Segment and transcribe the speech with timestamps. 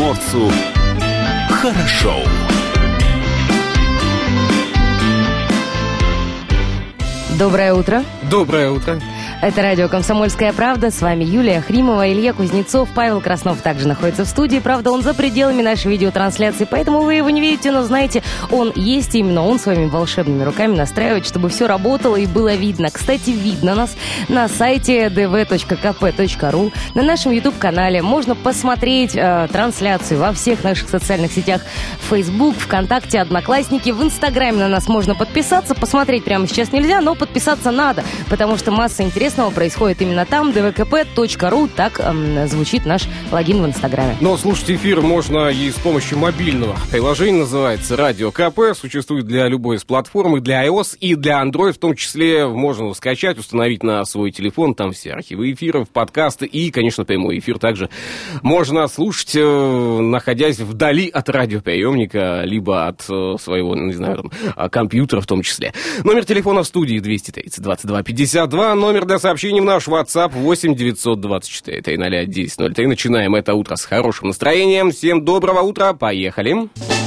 [0.00, 0.50] приморцу
[1.50, 2.14] хорошо.
[7.38, 8.02] Доброе утро.
[8.30, 8.98] Доброе утро.
[9.42, 10.90] Это радио «Комсомольская правда».
[10.90, 14.58] С вами Юлия Хримова, Илья Кузнецов, Павел Краснов также находится в студии.
[14.58, 19.14] Правда, он за пределами нашей видеотрансляции, поэтому вы его не видите, но знаете, он есть,
[19.14, 22.90] именно он своими волшебными руками настраивает, чтобы все работало и было видно.
[22.90, 23.96] Кстати, видно нас
[24.28, 28.02] на сайте dv.kp.ru, на нашем YouTube-канале.
[28.02, 31.62] Можно посмотреть э, трансляцию во всех наших социальных сетях
[32.10, 33.88] Facebook, ВКонтакте, Одноклассники.
[33.88, 35.74] В Инстаграме на нас можно подписаться.
[35.74, 40.50] Посмотреть прямо сейчас нельзя, но подписаться надо, потому что масса интересного интересного происходит именно там.
[40.50, 44.16] dvkp.ru, так эм, звучит наш логин в Инстаграме.
[44.20, 46.76] Но слушать эфир можно и с помощью мобильного.
[46.90, 48.76] Приложение называется «Радио КП».
[48.76, 52.48] Существует для любой из платформ, и для iOS, и для Android в том числе.
[52.48, 54.74] Можно скачать, установить на свой телефон.
[54.74, 57.88] Там все архивы эфиров, подкасты и, конечно, прямой эфир также
[58.42, 64.68] можно слушать, э, находясь вдали от радиоприемника, либо от э, своего, не знаю, там, а,
[64.68, 65.72] компьютера в том числе.
[66.02, 71.82] Номер телефона в студии 230 22 52, номер для сообщений в наш WhatsApp 8 924
[71.82, 72.86] 300 1003.
[72.86, 74.90] Начинаем это утро с хорошим настроением.
[74.90, 76.54] Всем доброго утра, поехали.
[76.54, 76.99] Был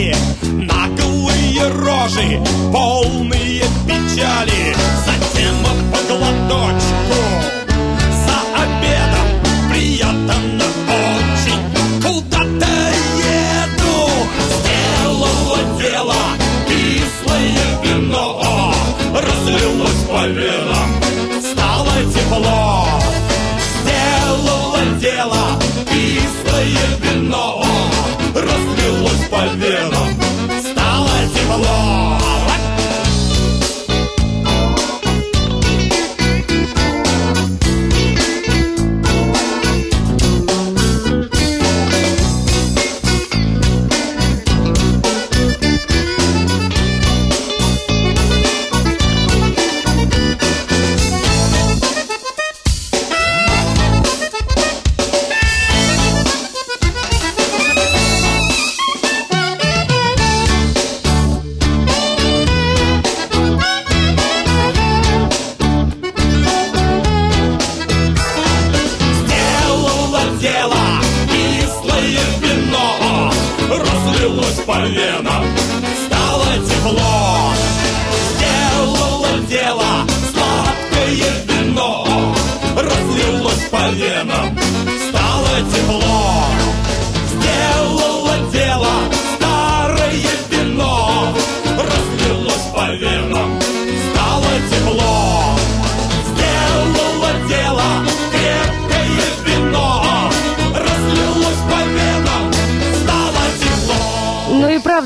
[0.00, 2.40] Наглые рожи,
[2.72, 4.74] полные печали.
[5.04, 5.56] Затем
[5.92, 7.20] по глоточку
[8.24, 9.28] за обедом.
[9.70, 10.34] Приятно
[10.88, 11.62] очень,
[12.02, 12.72] куда-то
[13.18, 14.08] еду.
[14.56, 16.22] Сделала дело.
[16.66, 18.72] Кислое вино
[19.12, 20.90] Разлилось по венам,
[21.42, 22.69] стало тепло
[29.50, 29.99] Разлилось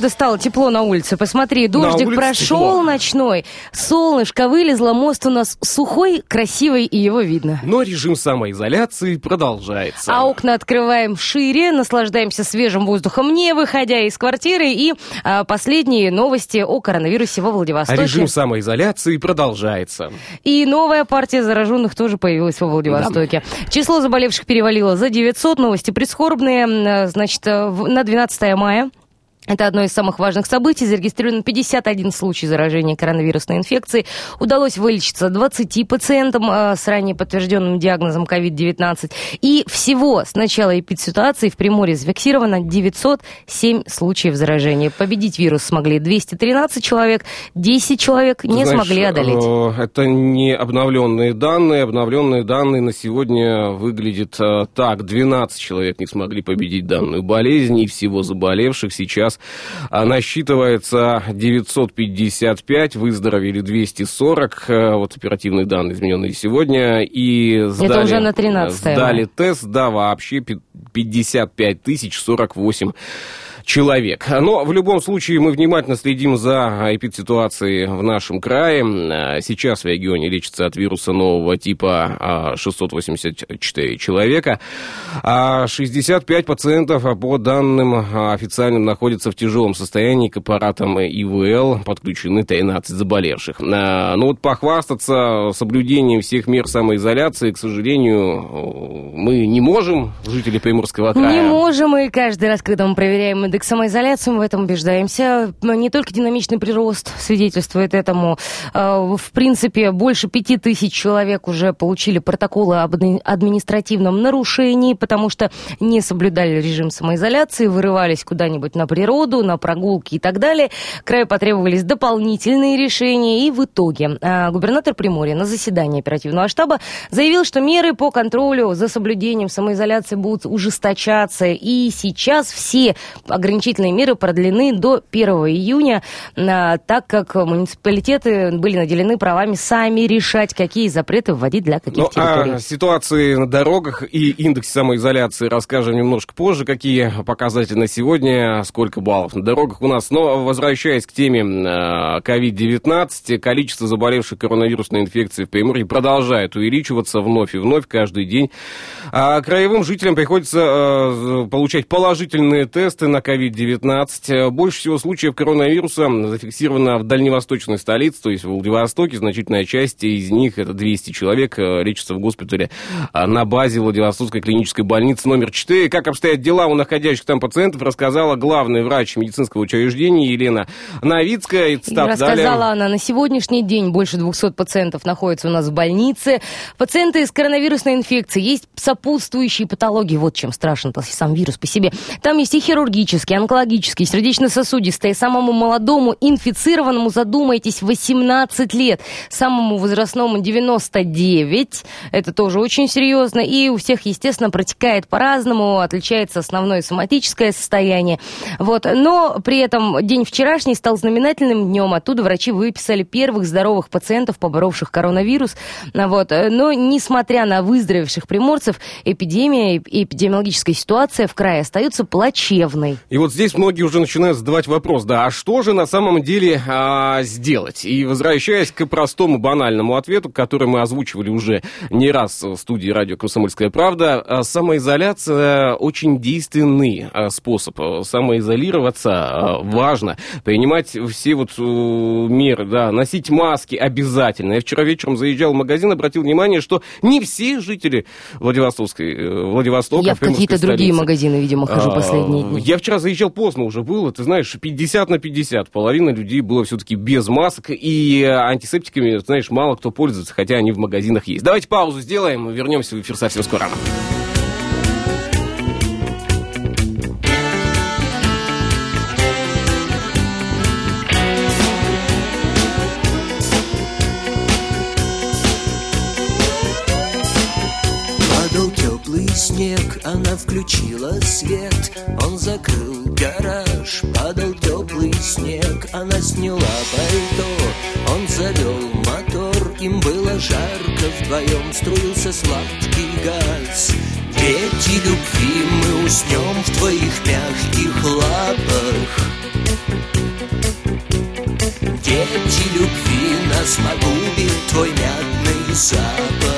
[0.05, 1.17] правда стало тепло на улице.
[1.17, 2.83] Посмотри, дождик прошел тепло.
[2.83, 7.61] ночной, солнышко вылезло, мост у нас сухой, красивый, и его видно.
[7.65, 10.13] Но режим самоизоляции продолжается.
[10.15, 14.69] А окна открываем шире, наслаждаемся свежим воздухом, не выходя из квартиры.
[14.73, 14.93] И
[15.23, 18.03] а, последние новости о коронавирусе во А Владивостоке.
[18.03, 20.13] режим самоизоляции продолжается.
[20.43, 23.43] И новая партия зараженных тоже появилась во Владивостоке.
[23.71, 25.59] Число заболевших перевалило за 900.
[25.59, 26.65] Новости прискорбные.
[26.65, 28.91] М, Значит, э, в- на 12 мая
[29.47, 30.87] Это одно из самых важных событий.
[30.87, 34.07] Зарегистрировано 51 случай заражения коронавирусной инфекцией.
[34.41, 39.13] Удалось вылечиться 20 пациентам э, с ранее подтвержденным диагнозом COVID-19.
[39.43, 44.91] И всего с начала эпидситуации в Приморье зафиксировано 907 случаев заражения.
[44.91, 47.25] Победить вирус смогли 213 человек,
[47.55, 49.45] 10 человек не Знаешь, смогли одолеть.
[49.45, 51.83] э, Это не обновленные данные.
[51.83, 55.05] Обновленные данные на сегодня выглядят э, так.
[55.05, 59.34] 12 человек не смогли победить данную болезнь, и всего заболевших сейчас
[59.91, 64.65] а, насчитывается 955, выздоровели 240.
[64.69, 67.03] э, Вот оперативные данные, измененные сегодня.
[67.03, 70.61] И сдали, уже на 13 Сдали тест, да, вообще пи-
[70.93, 72.93] 55 тысяч 48
[73.65, 74.27] человек.
[74.29, 78.85] Но в любом случае мы внимательно следим за эпидситуацией в нашем крае.
[78.85, 84.61] А, Сейчас в регионе лечится от вируса нового типа а, 684 человека.
[85.23, 91.81] А 65 пациентов, а, по данным а, официальным, находятся в тяжелом состоянии к аппаратам ИВЛ.
[91.85, 93.57] Подключены 13 заболевших.
[93.61, 101.13] А, Ну вот похвастаться соблюдением всех мер самоизоляции, к сожалению, мы не можем, жители Приморского
[101.13, 101.43] края.
[101.43, 105.55] Не можем, и каждый раз, когда мы проверяем индекс самоизоляции, мы в этом убеждаемся.
[105.63, 108.37] Не только динамичный прирост свидетельствует этому.
[108.75, 115.29] Э, В принципе, больше пяти тысяч человек уже получили протоколы об адми- административном нарушении, потому
[115.29, 120.71] что не соблюдали режим самоизоляции, вырывались куда-нибудь на природу, на прогулки и так далее.
[121.05, 126.81] Краю потребовались дополнительные решения, и в итоге э, губернатор Приморья на заседании оперативного штаба
[127.13, 132.97] заявил, что меры по контролю за соблюдением самоизоляции будут ужесточаться, и сейчас все
[133.45, 136.03] ограничительные меры продлены до 1 июня,
[136.37, 142.09] а, так как муниципалитеты были наделены правами сами решать, какие запреты вводить для каких Ну,
[142.09, 142.53] территорий.
[142.53, 149.01] о ситуации на дорогах и индексе самоизоляции расскажем немножко позже, какие показатели на сегодня, сколько
[149.03, 150.11] баллов на дорогах у нас.
[150.11, 157.55] Но возвращаясь к теме э, COVID-19, количество заболевших коронавирусной инфекцией в Приморье продолжает увеличиваться вновь
[157.55, 158.51] и вновь каждый день.
[159.13, 163.34] А краевым жителям приходится получать положительные тесты на COVID-19.
[164.51, 169.17] Больше всего случаев коронавируса зафиксировано в дальневосточной столице, то есть в Владивостоке.
[169.17, 172.71] Значительная часть из них, это 200 человек, э, лечатся в госпитале
[173.13, 175.89] а, на базе Владивостокской клинической больницы номер 4.
[175.89, 180.67] Как обстоят дела у находящихся там пациентов, рассказала главный врач медицинского учреждения Елена
[181.03, 181.69] Новицкая.
[181.69, 182.49] И рассказала далее.
[182.49, 186.41] она, на сегодняшний день больше 200 пациентов находятся у нас в больнице.
[186.79, 191.93] Пациенты с коронавирусной инфекцией, есть сопутствующие патологии, вот чем страшен сам вирус по себе.
[192.23, 195.15] Там есть и хирургические, онкологические, сердечно-сосудистые.
[195.15, 199.01] Самому молодому инфицированному, задумайтесь, 18 лет.
[199.29, 201.85] Самому возрастному 99.
[202.13, 203.41] Это тоже очень серьезно.
[203.41, 208.19] И у всех, естественно, протекает по-разному, отличается основное соматическое состояние.
[208.59, 208.85] Вот.
[208.85, 211.95] Но при этом день вчерашний стал знаменательным днем.
[211.95, 215.57] Оттуда врачи выписали первых здоровых пациентов, поборовших коронавирус.
[215.95, 216.31] Вот.
[216.31, 222.99] Но несмотря на выздоровевших приморцев, эпидемия и эпидемиологическая ситуация в крае остается плачевной.
[223.11, 226.61] И вот здесь многие уже начинают задавать вопрос, да, а что же на самом деле
[226.67, 227.85] а, сделать?
[227.85, 233.17] И возвращаясь к простому банальному ответу, который мы озвучивали уже не раз в студии радио
[233.17, 237.81] «Комсомольская правда», а, самоизоляция очень действенный а, способ.
[237.81, 244.55] А, Самоизолироваться важно, принимать все вот меры, да, носить маски обязательно.
[244.55, 250.07] Я вчера вечером заезжал в магазин, обратил внимание, что не все жители Владивостокской, э, Владивостока,
[250.07, 252.61] Я в какие-то другие магазины, видимо, хожу последние дни.
[252.61, 255.71] Я вчера заезжал поздно уже было, ты знаешь, 50 на 50.
[255.71, 260.73] Половина людей было все-таки без масок, и э, антисептиками, знаешь, мало кто пользуется, хотя они
[260.73, 261.45] в магазинах есть.
[261.45, 263.69] Давайте паузу сделаем, вернемся в эфир совсем скоро.
[280.55, 281.93] Включила свет
[282.35, 291.07] Он закрыл гараж, падал теплый снег Она сняла пальто, он завел мотор Им было жарко
[291.21, 293.93] вдвоем, струился сладкий газ.
[294.37, 299.13] Дети любви, мы уснем в твоих мягких лапах.
[302.03, 306.54] Дети любви, нас погубит твой мятный запах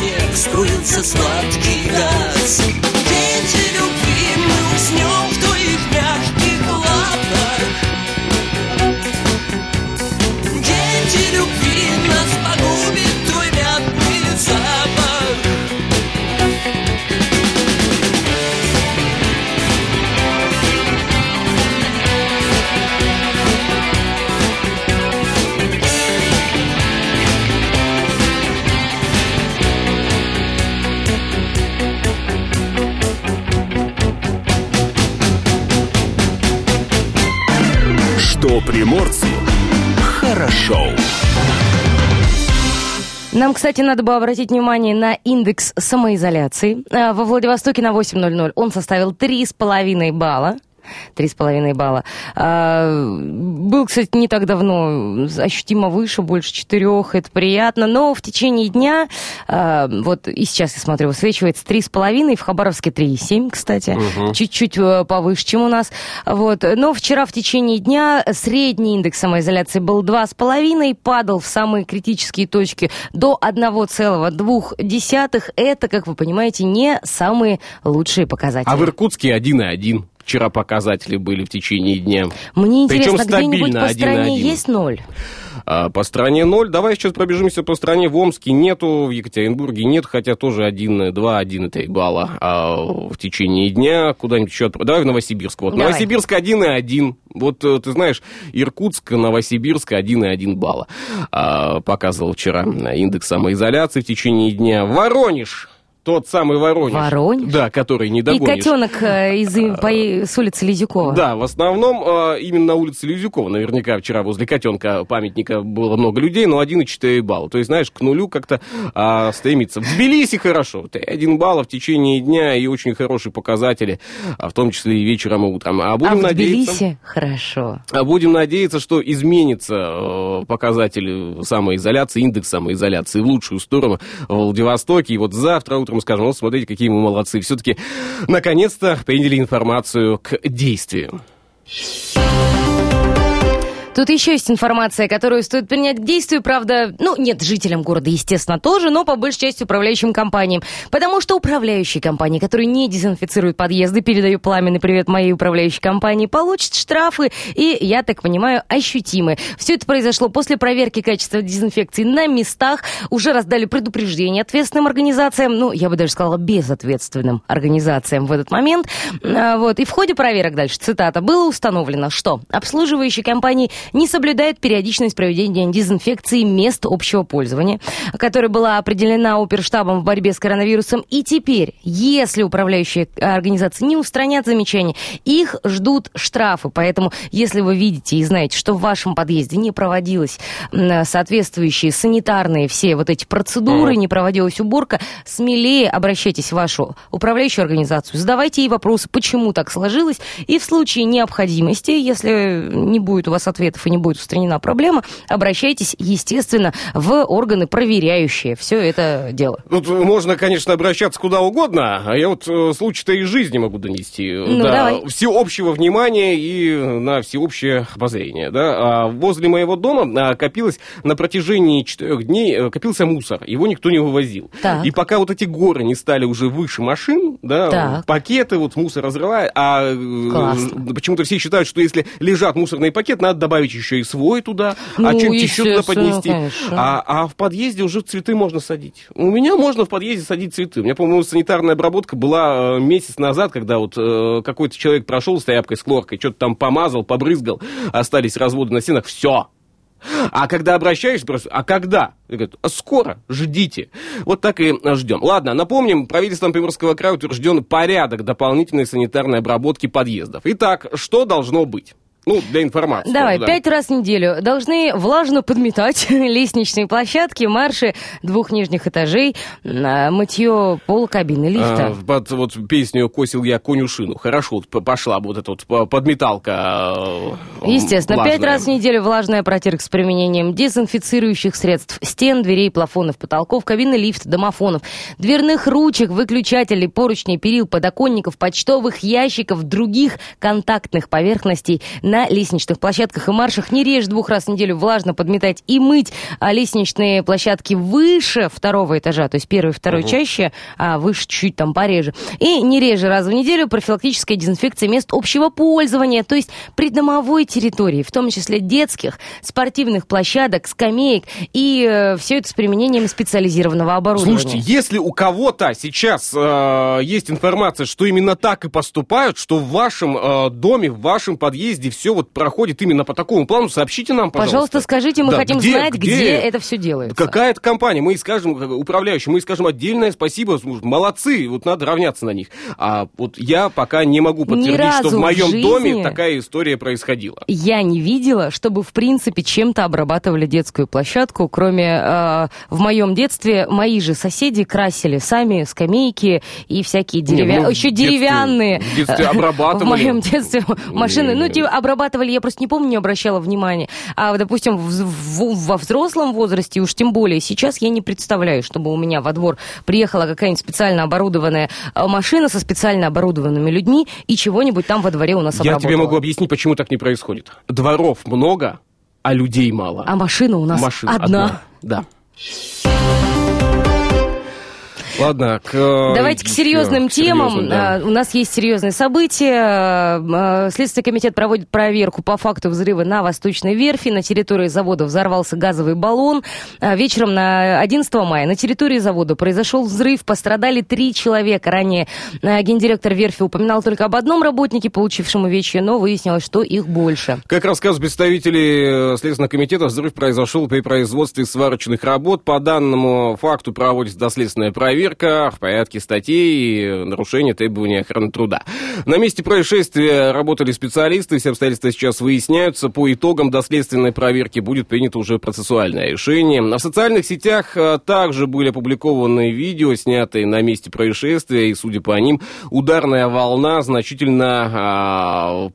[0.00, 2.29] снег Струился сладкий газ
[43.50, 46.84] Нам, кстати, надо бы обратить внимание на индекс самоизоляции.
[46.92, 50.56] А, Во Владивостоке на 8.00 он составил 3,5 балла.
[51.14, 52.04] Три с половиной балла.
[52.34, 57.86] А, был, кстати, не так давно ощутимо выше, больше четырех, это приятно.
[57.86, 59.08] Но в течение дня,
[59.48, 63.96] а, вот и сейчас я смотрю, высвечивается три с половиной, в Хабаровске 3,7, кстати,
[64.32, 65.90] чуть-чуть э, повыше, чем у нас.
[66.26, 66.64] Вот.
[66.76, 71.84] Но вчера в течение дня средний индекс самоизоляции был два с половиной, падал в самые
[71.84, 75.52] критические точки до 1,2.
[75.56, 78.72] Это, как вы понимаете, не самые лучшие показатели.
[78.72, 80.04] А в Иркутске 1,1.
[80.30, 82.26] Вчера показатели были в течение дня.
[82.54, 84.38] Мне Причем интересно, где-нибудь стабильно по стране 1,1.
[84.38, 85.00] есть ноль?
[85.66, 86.68] А, по стране ноль.
[86.68, 88.08] Давай сейчас пробежимся по стране.
[88.08, 93.70] В Омске нету, в Екатеринбурге нет, хотя тоже 1, 2, 1,3 балла а, в течение
[93.70, 94.12] дня.
[94.12, 94.68] Куда-нибудь еще...
[94.68, 95.62] Давай в Новосибирск.
[95.62, 95.70] Вот.
[95.72, 95.88] Давай.
[95.88, 97.14] Новосибирск 1,1.
[97.34, 98.22] Вот э, ты знаешь,
[98.52, 100.86] Иркутск, Новосибирск 1,1 балла.
[101.32, 104.84] А, показывал вчера индекс самоизоляции в течение дня.
[104.86, 105.69] Воронеж.
[106.02, 106.94] Тот самый Воронеж.
[106.94, 107.52] Воронеж?
[107.52, 108.64] Да, который не И догонишь.
[108.64, 111.12] котенок э, из, по- с улицы Лизюкова.
[111.12, 113.48] Да, в основном э, именно на улице Люзюкова.
[113.48, 117.50] Наверняка вчера возле котенка памятника было много людей, но 1,4 балла.
[117.50, 118.60] То есть, знаешь, к нулю как-то
[118.94, 119.80] а, стремится.
[119.80, 120.86] В Тбилиси хорошо.
[120.92, 124.00] 1 балла в течение дня и очень хорошие показатели,
[124.38, 125.80] а в том числе и вечером и утром.
[125.80, 126.74] А а будем в надеяться...
[126.76, 127.80] Тбилиси хорошо.
[127.90, 135.14] А будем надеяться, что изменится э, показатель самоизоляции, индекс самоизоляции в лучшую сторону в Владивостоке.
[135.14, 137.40] И вот завтра утром скажем, вот смотрите, какие мы молодцы.
[137.40, 137.76] Все-таки,
[138.28, 141.20] наконец-то, приняли информацию к действию.
[143.94, 148.60] Тут еще есть информация, которую стоит принять к действию, правда, ну, нет, жителям города, естественно,
[148.60, 150.62] тоже, но по большей части управляющим компаниям.
[150.92, 156.74] Потому что управляющие компании, которые не дезинфицируют подъезды, передаю пламенный привет моей управляющей компании, получат
[156.74, 159.38] штрафы и, я так понимаю, ощутимые.
[159.58, 162.84] Все это произошло после проверки качества дезинфекции на местах.
[163.10, 168.86] Уже раздали предупреждение ответственным организациям, ну, я бы даже сказала, безответственным организациям в этот момент.
[169.24, 169.80] А, Вот.
[169.80, 175.70] И в ходе проверок дальше, цитата, было установлено, что обслуживающие компании не соблюдают периодичность проведения
[175.70, 177.80] дезинфекции мест общего пользования,
[178.18, 181.04] которая была определена оперштабом в борьбе с коронавирусом.
[181.10, 184.94] И теперь, если управляющие организации не устранят замечания,
[185.24, 186.70] их ждут штрафы.
[186.70, 190.38] Поэтому, если вы видите и знаете, что в вашем подъезде не проводилось
[191.04, 198.18] соответствующие санитарные все вот эти процедуры, не проводилась уборка, смелее обращайтесь в вашу управляющую организацию,
[198.18, 203.46] задавайте ей вопросы, почему так сложилось, и в случае необходимости, если не будет у вас
[203.70, 209.62] ответов и не будет устранена проблема, обращайтесь, естественно, в органы, проверяющие все это дело.
[209.70, 214.32] Тут можно, конечно, обращаться куда угодно, а я вот э, случай-то из жизни могу донести.
[214.32, 215.06] Ну, да, давай.
[215.06, 218.50] Всеобщего внимания и на всеобщее обозрение.
[218.50, 219.04] Да.
[219.04, 223.90] А возле моего дома а, копилось на протяжении четырех дней э, копился мусор, его никто
[223.90, 224.50] не вывозил.
[224.62, 224.84] Так.
[224.84, 228.06] И пока вот эти горы не стали уже выше машин, да, Так.
[228.06, 230.94] пакеты, вот мусор разрывают, а э, Классно.
[230.94, 235.00] почему-то все считают, что если лежат мусорные пакеты, надо добавить еще и свой туда, а
[235.12, 236.28] Ну, чем-то еще туда поднести.
[236.30, 236.68] конечно.
[236.72, 239.06] А, а в подъезде уже цветы можно садить.
[239.14, 240.80] У меня можно в подъезде садить цветы.
[240.80, 245.40] У меня, по-моему, санитарная обработка была э, месяц назад, когда вот э, какой-то человек прошел
[245.40, 247.60] с тряпкой, с хлоркой, что-то там помазал, побрызгал,
[247.92, 249.48] остались разводы на стенах, все.
[250.32, 252.14] А когда обращаешься, просто, а когда?
[252.28, 253.90] И говорят, а скоро, ждите.
[254.24, 255.22] Вот так и ждем.
[255.22, 260.40] Ладно, напомним, правительством Приморского края утвержден порядок дополнительной санитарной обработки подъездов.
[260.44, 261.94] Итак, что должно быть?
[262.30, 263.12] Ну, для информации.
[263.12, 263.46] Давай, да.
[263.46, 269.34] пять раз в неделю должны влажно подметать лестничные площадки, марши двух нижних этажей,
[269.64, 271.88] а, мытье пола кабины лифта.
[271.88, 274.16] А, под вот песню «Косил я конюшину».
[274.16, 278.38] Хорошо, вот пошла вот эта вот подметалка э, Естественно, влажная.
[278.38, 283.94] пять раз в неделю влажная протирка с применением дезинфицирующих средств стен, дверей, плафонов, потолков, кабины
[283.94, 284.82] лифта, домофонов,
[285.18, 293.28] дверных ручек, выключателей, поручней, перил, подоконников, почтовых ящиков, других контактных поверхностей на на лестничных площадках
[293.28, 297.74] и маршах не реже двух раз в неделю влажно подметать и мыть а лестничные площадки
[297.74, 302.14] выше второго этажа, то есть первый и второй чаще, а выше чуть там пореже.
[302.38, 308.02] И не реже раз в неделю профилактическая дезинфекция мест общего пользования, то есть придомовой территории,
[308.02, 314.38] в том числе детских, спортивных площадок, скамеек, и все это с применением специализированного оборудования.
[314.38, 319.68] Слушайте, если у кого-то сейчас э, есть информация, что именно так и поступают, что в
[319.70, 324.30] вашем э, доме, в вашем подъезде все вот проходит именно по такому плану, сообщите нам,
[324.30, 324.50] пожалуйста.
[324.50, 327.14] Пожалуйста, скажите, мы Да, хотим где- знать, где, где это все делается.
[327.16, 332.30] Какая-то компания, мы скажем, как управляющим, мы скажем отдельное спасибо, молодцы, вот надо равняться на
[332.30, 332.48] них.
[332.78, 336.76] А вот я пока не могу подтвердить, что в в моем жизни- доме такая история
[336.76, 337.36] происходила.
[337.46, 343.66] Я не видела, чтобы, в принципе, чем-то обрабатывали детскую площадку, кроме э, в моем детстве
[343.68, 348.80] мои же соседи красили сами скамейки и всякие деревянные, ну, в еще деревянные.
[348.80, 349.84] в детстве э, обрабатывали.
[349.84, 353.88] В моем детстве машины, ну, типа, обрабатывали, я просто не помню, не обращала внимания.
[354.16, 358.92] А, допустим, в- в- во взрослом возрасте, уж тем более сейчас, я не представляю, чтобы
[358.92, 364.36] у меня во двор приехала какая-нибудь специально оборудованная э, машина со специально оборудованными людьми и
[364.36, 365.80] чего-нибудь там во дворе у нас Я обработала.
[365.92, 367.50] тебе могу объяснить, почему так не происходит.
[367.68, 368.78] Дворов много,
[369.22, 370.04] а людей мало.
[370.06, 371.62] А машина у нас Машин одна.
[371.82, 372.04] Да.
[375.20, 375.74] Ладно, к...
[375.74, 377.50] э, Давайте к серьезным к темам.
[377.50, 377.96] серьезным, да.
[377.96, 379.54] А, У нас есть серьезные события.
[379.62, 384.08] А, Следственный комитет проводит проверку по факту взрыва на Восточной верфи.
[384.08, 386.42] На территории завода взорвался газовый баллон.
[386.80, 390.24] Вечером на 11 мая на территории завода произошел взрыв.
[390.24, 391.70] Пострадали три человека.
[391.70, 392.06] Ранее
[392.42, 397.38] гендиректор верфи упоминал только об одном работнике, получившем увечья, но выяснилось, что их больше.
[397.46, 402.44] Как рассказывают представители э, Следственного комитета, взрыв произошел при производстве сварочных работ.
[402.44, 405.09] По данному факту проводится доследственная проверка
[405.50, 408.62] в порядке статей и нарушения требований охраны труда.
[409.06, 412.88] На месте происшествия работали специалисты, все обстоятельства сейчас выясняются.
[412.88, 416.60] По итогам доследственной проверки будет принято уже процессуальное решение.
[416.60, 422.18] На социальных сетях э, также были опубликованы видео, снятые на месте происшествия, и, судя по
[422.18, 425.70] ним, ударная волна значительно а,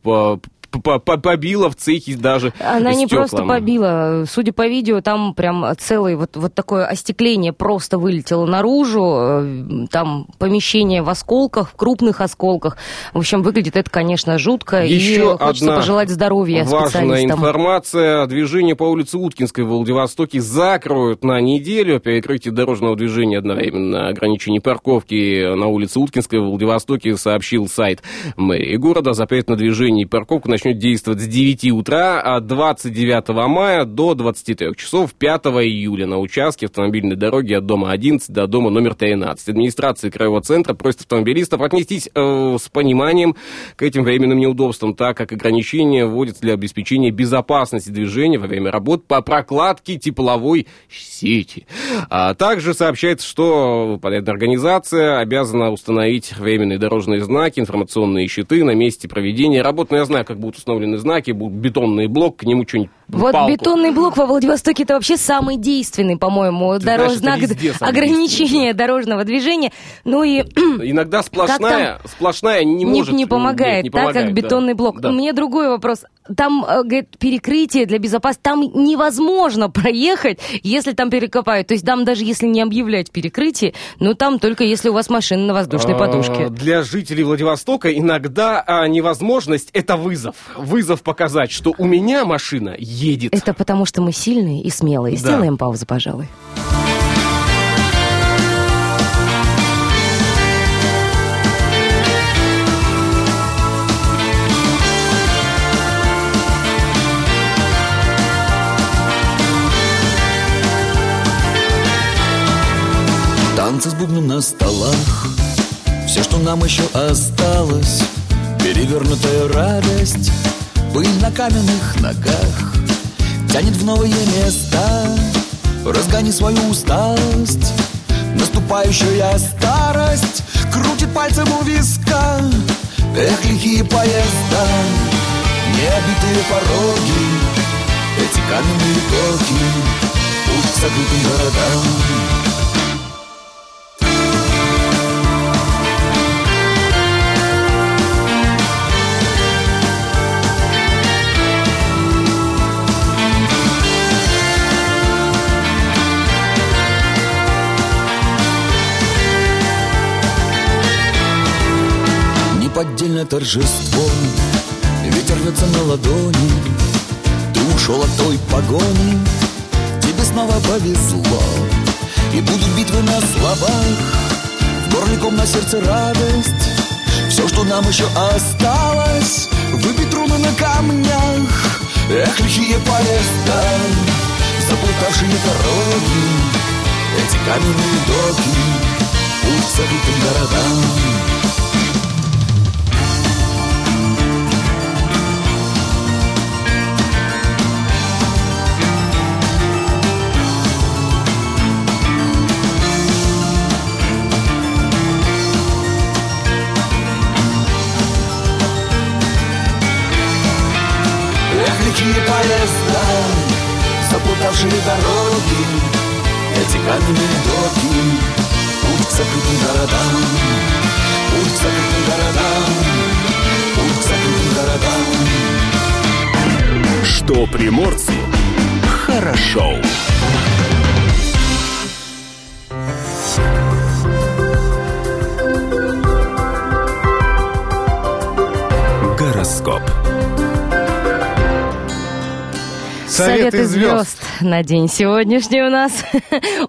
[0.81, 4.25] побила в цехе даже Она не просто побила.
[4.29, 9.15] Судя по видео, там прям целое вот, вот такое остекление просто вылетело наружу.
[9.17, 12.77] Э, Там помещение в осколках, в крупных осколках.
[13.13, 14.85] В общем, выглядит это, конечно, жутко.
[14.85, 18.25] Еще и хочется одна пожелать здоровья важная информация.
[18.27, 21.99] Движение по улице Уткинской в Владивостоке закроют на неделю.
[21.99, 28.01] Перекрытие дорожного движения одновременно ограничение парковки на улице Уткинской в Владивостоке сообщил сайт
[28.35, 29.13] мэрии города.
[29.13, 34.75] Запрет на движение и парковку начнет действовать с 9 утра а 29 мая до 23
[34.75, 39.49] часов 5 июля на участке автомобильной дороги от дома 11 до дома номер 13.
[39.49, 43.35] Администрация Краевого центра просит автомобилистов отнестись э, с пониманием
[43.75, 49.05] к этим временным неудобствам, так как ограничения вводятся для обеспечения безопасности движения во время работ
[49.05, 51.67] по прокладке тепловой сети.
[52.09, 59.07] А также сообщается, что подобная организация обязана установить временные дорожные знаки, информационные щиты на месте
[59.07, 59.91] проведения работ.
[59.91, 63.51] Ну, я знаю, как будут установлены знаки, будет бетонный блок, к нему что-нибудь Вот палку.
[63.51, 67.13] бетонный блок во Владивостоке это вообще самый действенный, по-моему, Ты дорож...
[67.13, 69.71] знаешь, это знак ограничения дорожного движения.
[70.03, 70.41] Ну и
[70.83, 73.13] Иногда сплошная, сплошная не, не, может...
[73.13, 74.41] не помогает, нет, не так помогает, как да.
[74.41, 75.01] бетонный блок.
[75.01, 75.09] Да.
[75.09, 76.05] У меня другой вопрос.
[76.35, 81.67] Там, э, говорит, перекрытие для безопасности, там невозможно проехать, если там перекопают.
[81.67, 85.45] То есть там даже если не объявлять перекрытие, но там только если у вас машина
[85.45, 86.49] на воздушной А, подушке.
[86.49, 90.35] Для жителей Владивостока иногда а, невозможность– это вызов.
[90.57, 93.33] Вызов показать, что у меня машина едет.
[93.33, 95.15] Это потому, что мы сильные и смелые.
[95.15, 95.19] Да.
[95.19, 96.27] Сделаем паузу, пожалуй.
[113.75, 115.27] Танцы с бубном на столах.
[116.07, 118.03] Все, что нам еще осталось.
[118.63, 120.31] Перевернутая радость.
[120.93, 122.73] Пыль на каменных ногах.
[123.51, 125.09] Тянет в новые места.
[125.85, 127.73] Разгони свою усталость.
[128.39, 132.39] Наступающая старость Крутит пальцем у виска.
[133.17, 134.67] Эх, лихие поезда
[135.73, 137.27] Необитые пороги
[138.19, 139.63] Эти каменные токи
[140.45, 142.24] Путь к закрытым городам
[162.85, 164.03] Неподдельное торжество
[165.05, 166.51] Ветер рвется на ладони
[167.51, 169.19] Ты ушел от той погони.
[170.01, 171.41] Тебе снова повезло
[172.31, 173.97] И будут битвы на словах.
[174.85, 176.51] В горле ком на сердце радость.
[177.29, 181.81] Все, что нам еще осталось Выбить руны на камнях.
[182.11, 183.63] Эх, лихие поезда
[184.69, 186.23] Заплутавшие дороги
[187.17, 188.85] Эти каменные доки
[189.41, 191.34] Путь к городам
[212.05, 213.03] Лихие поезда
[214.11, 215.61] Заплутавшие дороги
[216.55, 217.93] Эти каменные доки
[218.81, 220.13] Путь к закрытым городам
[221.31, 222.65] Путь к закрытым городам
[223.75, 225.05] Путь к закрытым городам
[227.03, 228.13] Что приморцу
[229.05, 229.65] хорошо.
[229.71, 230.64] Гороскоп.
[243.15, 246.03] Советы звезд на день сегодняшний у нас.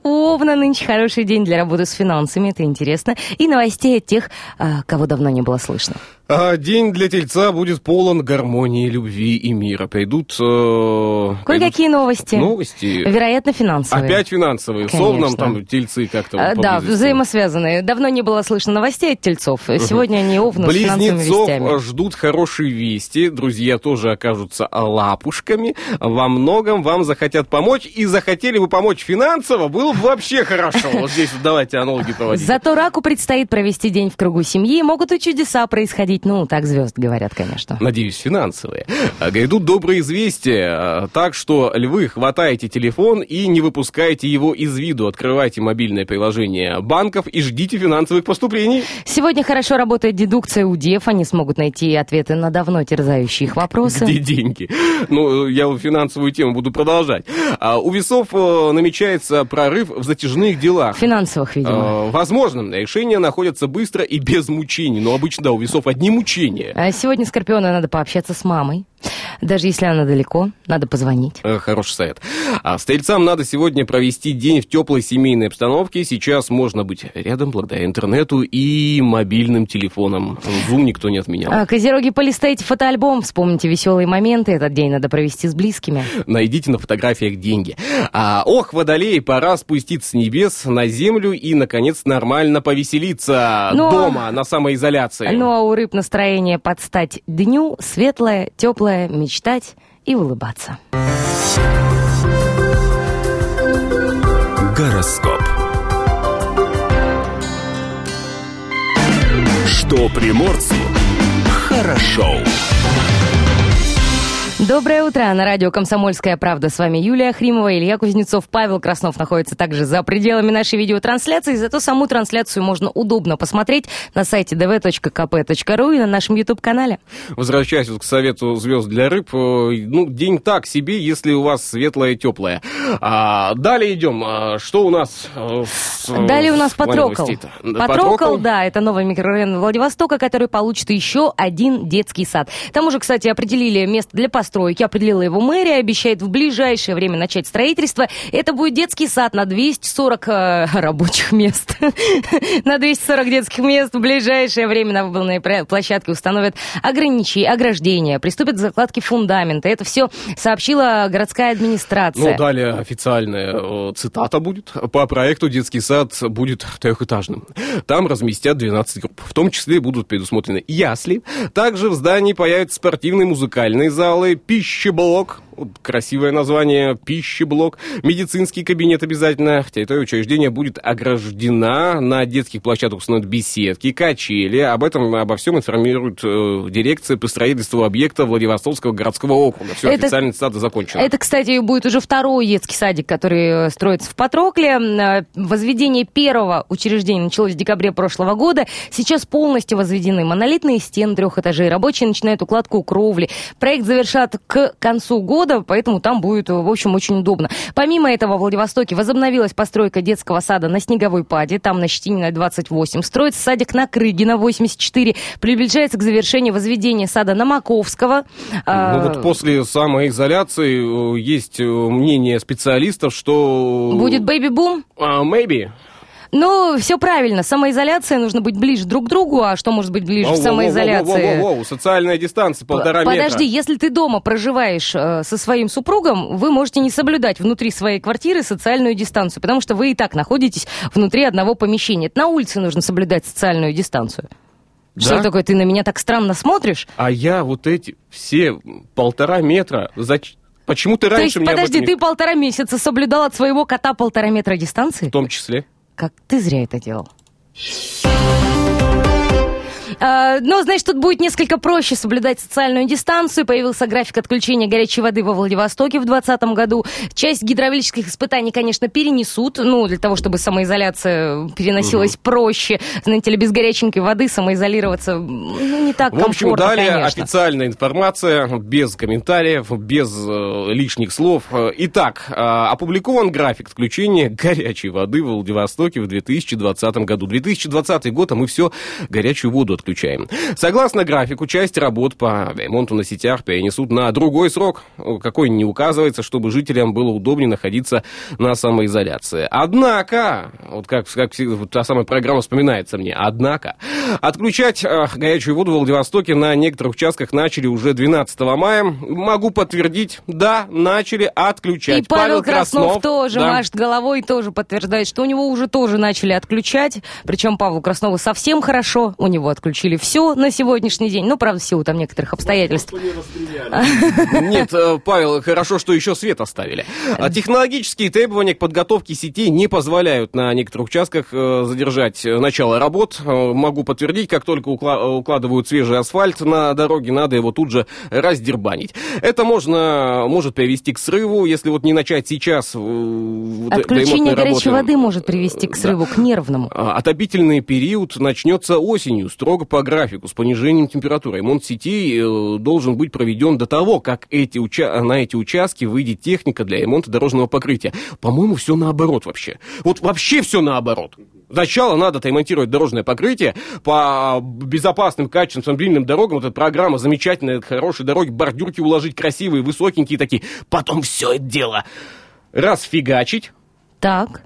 [0.05, 3.17] У Овна нынче хороший день для работы с финансами, это интересно.
[3.37, 5.97] И новостей от тех, а, кого давно не было слышно.
[6.29, 9.87] А день для тельца будет полон гармонии, любви и мира.
[9.87, 10.33] Придут...
[10.41, 12.35] э, Кое-какие новости.
[12.35, 13.05] Новости.
[13.09, 14.05] Вероятно, финансовые.
[14.07, 14.89] Опять финансовые.
[14.89, 15.07] Конечно.
[15.09, 17.83] Совном там тельцы как-то вот Да, взаимосвязанные.
[17.83, 19.61] Давно не было слышно новостей от тельцов.
[19.67, 21.79] Сегодня они с финансовыми Близнецов вестями.
[21.79, 23.29] ждут хорошие вести.
[23.29, 25.77] Друзья тоже окажутся лапушками.
[26.01, 27.87] Во многом вам захотят помочь.
[27.87, 30.89] И захотели бы помочь финансово, было бы вообще хорошо.
[30.93, 32.45] Вот здесь давайте аналоги проводить.
[32.45, 34.83] Зато раку предстоит провести день в кругу семьи.
[34.83, 36.16] Могут и чудеса происходить.
[36.25, 37.77] Ну, так звезд говорят, конечно.
[37.81, 38.87] Надеюсь, финансовые.
[39.21, 40.69] А, Грядут добрые известия.
[41.05, 45.07] а, Так что, львы, хватайте телефон и не выпускайте его из виду.
[45.07, 48.83] Открывайте мобильное приложение банков и ждите финансовых поступлений.
[49.05, 51.09] Сегодня хорошо работает дедукция у дев.
[51.09, 54.05] Они смогут найти ответы на давно терзающие их вопросы.
[54.05, 54.69] Где деньги?
[55.09, 57.25] Ну, я финансовую тему буду продолжать.
[57.61, 60.97] А, У весов э, намечается прорыв в затяжных делах.
[60.97, 62.07] Финансовых, видимо.
[62.09, 65.01] Э, Возможно, решения находятся быстро и без мучений.
[65.01, 66.73] Но обычно, да, у весов одни мучения.
[66.75, 68.85] А Сегодня Скорпиона надо пообщаться с мамой.
[69.41, 71.41] Даже если она далеко, надо позвонить.
[71.45, 72.21] Э, Хороший совет.
[72.63, 76.05] А стрельцам надо сегодня провести день в теплой семейной обстановке.
[76.05, 80.39] Сейчас можно быть рядом благодаря интернету и мобильным телефонам.
[80.69, 81.53] Зум никто не отменял.
[81.53, 84.53] А, Козероги, полистайте фотоальбом, вспомните веселые моменты.
[84.53, 86.03] Этот день надо провести с близкими.
[86.27, 87.77] Найдите на фотографиях деньги.
[88.13, 93.91] А, ох, водолей, пора спуститься с небес на землю и, наконец, нормально повеселиться Ну, а-
[93.91, 95.29] дома, на самоизоляции.
[95.33, 100.79] Ну а у рыб настроение под стать дню, светлое, теплое, мечтать и улыбаться.
[104.77, 105.43] Гороскоп.
[109.67, 110.75] Что приморцу
[111.69, 112.43] хорошо.
[114.69, 115.21] Доброе утро!
[115.33, 120.03] На радио «Комсомольская правда» с вами Юлия Хримова, Илья Кузнецов, Павел Краснов находится также за
[120.03, 126.35] пределами нашей видеотрансляции, зато саму трансляцию можно удобно посмотреть на сайте dv.kp.ru и на нашем
[126.35, 126.99] YouTube-канале.
[127.29, 131.65] Возвращаясь вот к совету звезд для рыб, э, ну, день так себе, если у вас
[131.65, 132.61] светлое и теплое.
[133.01, 134.25] А, далее идем.
[134.25, 135.29] А, что у нас?
[135.37, 137.53] э, с, э, Далее у нас новостей-то?
[137.63, 142.49] Патрокол, да, это новый микрорайон Владивостока, который получит еще один детский сад.
[142.73, 147.47] Там уже, кстати, определили место для постройки, определила его мэрия, обещает в ближайшее время начать
[147.47, 148.07] строительство.
[148.33, 151.77] Это будет детский сад на 240 э, рабочих мест.
[152.65, 158.59] На 240 детских мест в ближайшее время на выбранной площадке установят ограничения, ограждения, приступят к
[158.59, 159.69] закладке фундамента.
[159.69, 162.33] Это все сообщила городская администрация.
[162.33, 164.73] Ну, далее официальная э, цитата будет.
[164.93, 167.47] По проекту детский сад будет трехэтажным.
[167.87, 169.21] Там разместят 12 групп.
[169.25, 171.23] В том числе будут предусмотрены ясли.
[171.55, 175.43] Также в здании появятся спортивные музыкальные залы, пищеблок,
[175.83, 179.65] красивое название, пищеблок, медицинский кабинет обязательно.
[179.71, 182.01] Территория учреждения будет ограждена.
[182.01, 184.59] На детских площадках установят беседки, качели.
[184.59, 189.75] Об этом, обо всем информирует э, дирекция по строительству объекта Владивостокского городского округа.
[189.75, 191.01] Все, Это- официальная цитата закончена.
[191.01, 194.79] Это, кстати, будет уже второй детский садик, который э, строится в Патрокле.
[194.79, 198.67] Э, Возведение первого учреждения началось в декабре прошлого года.
[198.91, 201.69] Сейчас полностью возведены монолитные стены трех этажей.
[201.69, 203.29] Рабочие начинают укладку кровли.
[203.59, 205.46] Проект завершат к концу года.
[205.47, 207.49] Года, поэтому там будет, в общем, очень удобно.
[207.75, 213.03] Помимо этого, в Владивостоке возобновилась постройка детского сада на Снеговой Паде, там на Щетинина 28.
[213.03, 215.15] Строится садик на Крыгина 84.
[215.41, 218.25] Приближается к завершению возведения сада на Маковского.
[218.65, 223.93] А, Ну вот после самоизоляции э, есть э, мнение специалистов, что...
[223.95, 224.85] Будет бэйби-бум?
[224.99, 225.71] А, maybe.
[226.39, 227.43] Ну, все правильно.
[227.43, 229.43] Самоизоляция нужно быть ближе друг к другу.
[229.43, 231.07] А что может быть ближе Воу, воу, самоизоляции?
[231.07, 233.25] воу, воу, воу, Социальная дистанция полтора метра.
[233.25, 238.01] Подожди, если ты дома проживаешь э, со своим супругом, вы можете не соблюдать внутри своей
[238.01, 242.09] квартиры социальную дистанцию, потому что вы и так находитесь внутри одного помещения.
[242.09, 244.29] Это на улице нужно соблюдать социальную дистанцию.
[244.99, 245.23] Что Да?
[245.23, 245.43] такое?
[245.43, 246.87] Ты на меня так странно смотришь?
[246.97, 248.59] А я вот эти все
[248.95, 249.91] полтора метра...
[249.97, 253.35] зач- Почему ты То есть, раньше мне об подожди, не- ты полтора месяца соблюдал от
[253.35, 255.09] своего кота полтора метра дистанции?
[255.09, 255.65] В том числе.
[255.97, 257.09] Как ты зря это делал.
[259.99, 263.47] А, Но, знаешь, тут будет несколько проще соблюдать социальную дистанцию.
[263.47, 266.85] Появился график отключения горячей воды во Владивостоке в 2020 году.
[267.15, 272.81] Часть гидравлических испытаний, конечно, перенесут, ну, для того, чтобы самоизоляция переносилась проще.
[273.05, 277.23] Знаете ли, без горяченькой воды самоизолироваться ну, не так В общем, комфортно, далее конечно.
[277.23, 281.45] официальная информация, без комментариев, без э, лишних слов.
[281.53, 287.27] Итак, э, опубликован график отключения горячей воды в Владивостоке в 2020 году.
[287.27, 288.73] 2020 год, а мы все
[289.09, 289.86] горячую воду отключаем.
[290.57, 294.83] Согласно графику, часть работ по ремонту на сетях перенесут на другой срок,
[295.23, 298.03] какой не указывается, чтобы жителям было удобнее находиться
[298.39, 299.47] на самоизоляции.
[299.51, 303.77] Однако, вот как, как всегда, вот та самая программа вспоминается мне, однако,
[304.21, 308.83] отключать э, горячую воду в Владивостоке на некоторых участках начали уже 12 мая.
[308.83, 312.05] Могу подтвердить, да, начали отключать.
[312.05, 313.53] И Павел, Краснов, тоже да.
[313.53, 316.99] машет головой, тоже подтверждает, что у него уже тоже начали отключать.
[317.25, 319.15] Причем Павлу Краснову совсем хорошо.
[319.19, 321.27] У него отключили все на сегодняшний день.
[321.27, 322.93] Ну, правда, в силу там некоторых обстоятельств.
[324.41, 326.85] Нет, э, Павел, хорошо, что еще свет оставили.
[327.19, 332.79] А Технологические требования к подготовке сетей не позволяют на некоторых участках э, задержать э, начало
[332.79, 333.21] работ.
[333.25, 338.95] Могу подтвердить, как только укла- укладывают свежий асфальт на дороге, надо его тут же раздербанить.
[339.21, 342.75] Это можно, может привести к срыву, если вот не начать сейчас.
[343.71, 344.71] Отключение горячей работы.
[344.71, 345.81] воды может привести к Да.
[345.81, 346.71] срыву, к нервному.
[346.73, 351.39] А, Отопительный период начнется осенью, строго по графику, с понижением температуры.
[351.39, 356.21] Ремонт сети э, должен быть проведен до того, как эти уча- на эти участки выйдет
[356.21, 357.93] техника для ремонта дорожного покрытия.
[358.21, 359.59] По-моему, все наоборот вообще.
[359.85, 361.17] Вот вообще все наоборот.
[361.51, 366.39] Сначала надо ремонтировать дорожное покрытие по безопасным, качественным автомобильным дорогам.
[366.39, 370.43] Вот эта программа замечательная, хорошие дороги, бордюрки уложить красивые, высокенькие такие.
[370.69, 371.85] Потом все это дело
[372.53, 373.53] расфигачить,
[374.01, 374.43] Так,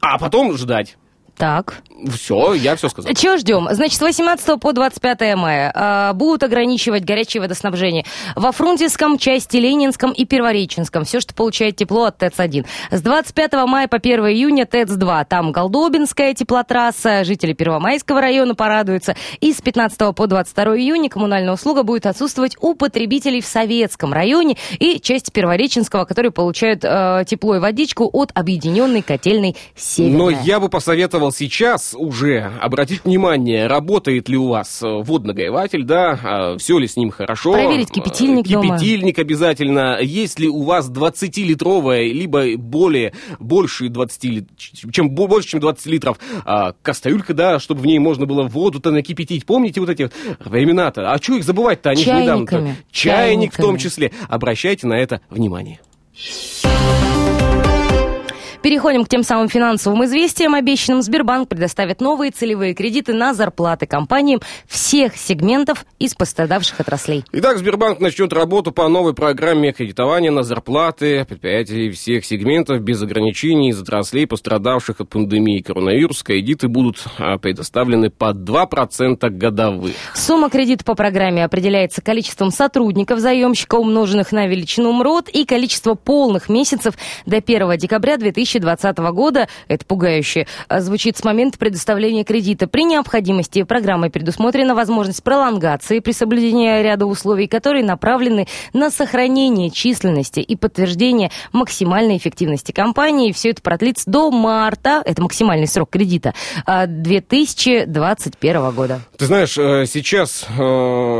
[0.00, 0.96] а потом ждать.
[1.36, 1.82] Так.
[2.10, 3.12] Все, я все сказал.
[3.14, 3.68] Чего ждем?
[3.70, 8.04] Значит, с 18 по 25 мая а, будут ограничивать горячее водоснабжение
[8.36, 11.04] во Фрунзенском, части Ленинском и Первореченском.
[11.04, 12.66] Все, что получает тепло от ТЭЦ-1.
[12.90, 15.26] С 25 мая по 1 июня ТЭЦ-2.
[15.28, 19.16] Там Голдобинская теплотрасса, жители Первомайского района порадуются.
[19.40, 24.56] И с 15 по 22 июня коммунальная услуга будет отсутствовать у потребителей в Советском районе
[24.78, 30.18] и части Первореченского, которые получают э, тепло и водичку от объединенной котельной Северная.
[30.18, 36.56] Но я бы посоветовал сейчас уже обратить внимание, работает ли у вас э, водонагреватель, да,
[36.58, 37.52] все ли с ним хорошо.
[37.52, 38.76] Проверить кипятильник Э, дома.
[38.78, 39.98] Кипятильник обязательно.
[40.00, 45.86] Есть ли у вас 20-литровая, либо более, больше 20, лит- чем, бо- больше, чем 20
[45.86, 49.46] литров а, кастрюлька, да, чтобы в ней можно было воду-то накипятить.
[49.46, 50.12] Помните вот эти вот
[50.44, 51.12] времена-то?
[51.12, 51.90] А что их забывать-то?
[51.90, 52.24] Они недавно...
[52.46, 52.76] Чайниками.
[52.90, 53.78] Чайник в том Чайниками.
[53.82, 54.12] числе.
[54.28, 55.80] Обращайте на это внимание.
[58.64, 60.54] Переходим к тем самым финансовым известиям.
[60.54, 67.24] Обещанным Сбербанк предоставит новые целевые кредиты на зарплаты компаниям всех сегментов из пострадавших отраслей.
[67.32, 73.68] Итак, Сбербанк начнет работу по новой программе кредитования на зарплаты предприятий всех сегментов без ограничений
[73.68, 76.24] из отраслей, пострадавших от пандемии коронавируса.
[76.24, 79.92] Кредиты будут а, предоставлены под 2% годовых.
[80.14, 86.48] Сумма кредита по программе определяется количеством сотрудников заемщика, умноженных на величину МРОД, и количество полных
[86.48, 86.94] месяцев
[87.26, 89.48] до 1 декабря 2020 года.
[89.68, 90.46] Это пугающе.
[90.68, 92.66] а, Звучит с момента предоставления кредита.
[92.66, 100.40] При необходимости программой предусмотрена возможность пролонгации при соблюдении ряда условий, которые направлены на сохранение численности
[100.40, 103.32] и подтверждение максимальной эффективности компании.
[103.32, 106.34] Все это продлится до марта, это максимальный срок кредита,
[106.66, 109.00] а, 2021 года.
[109.16, 110.56] Ты знаешь, э, сейчас, э,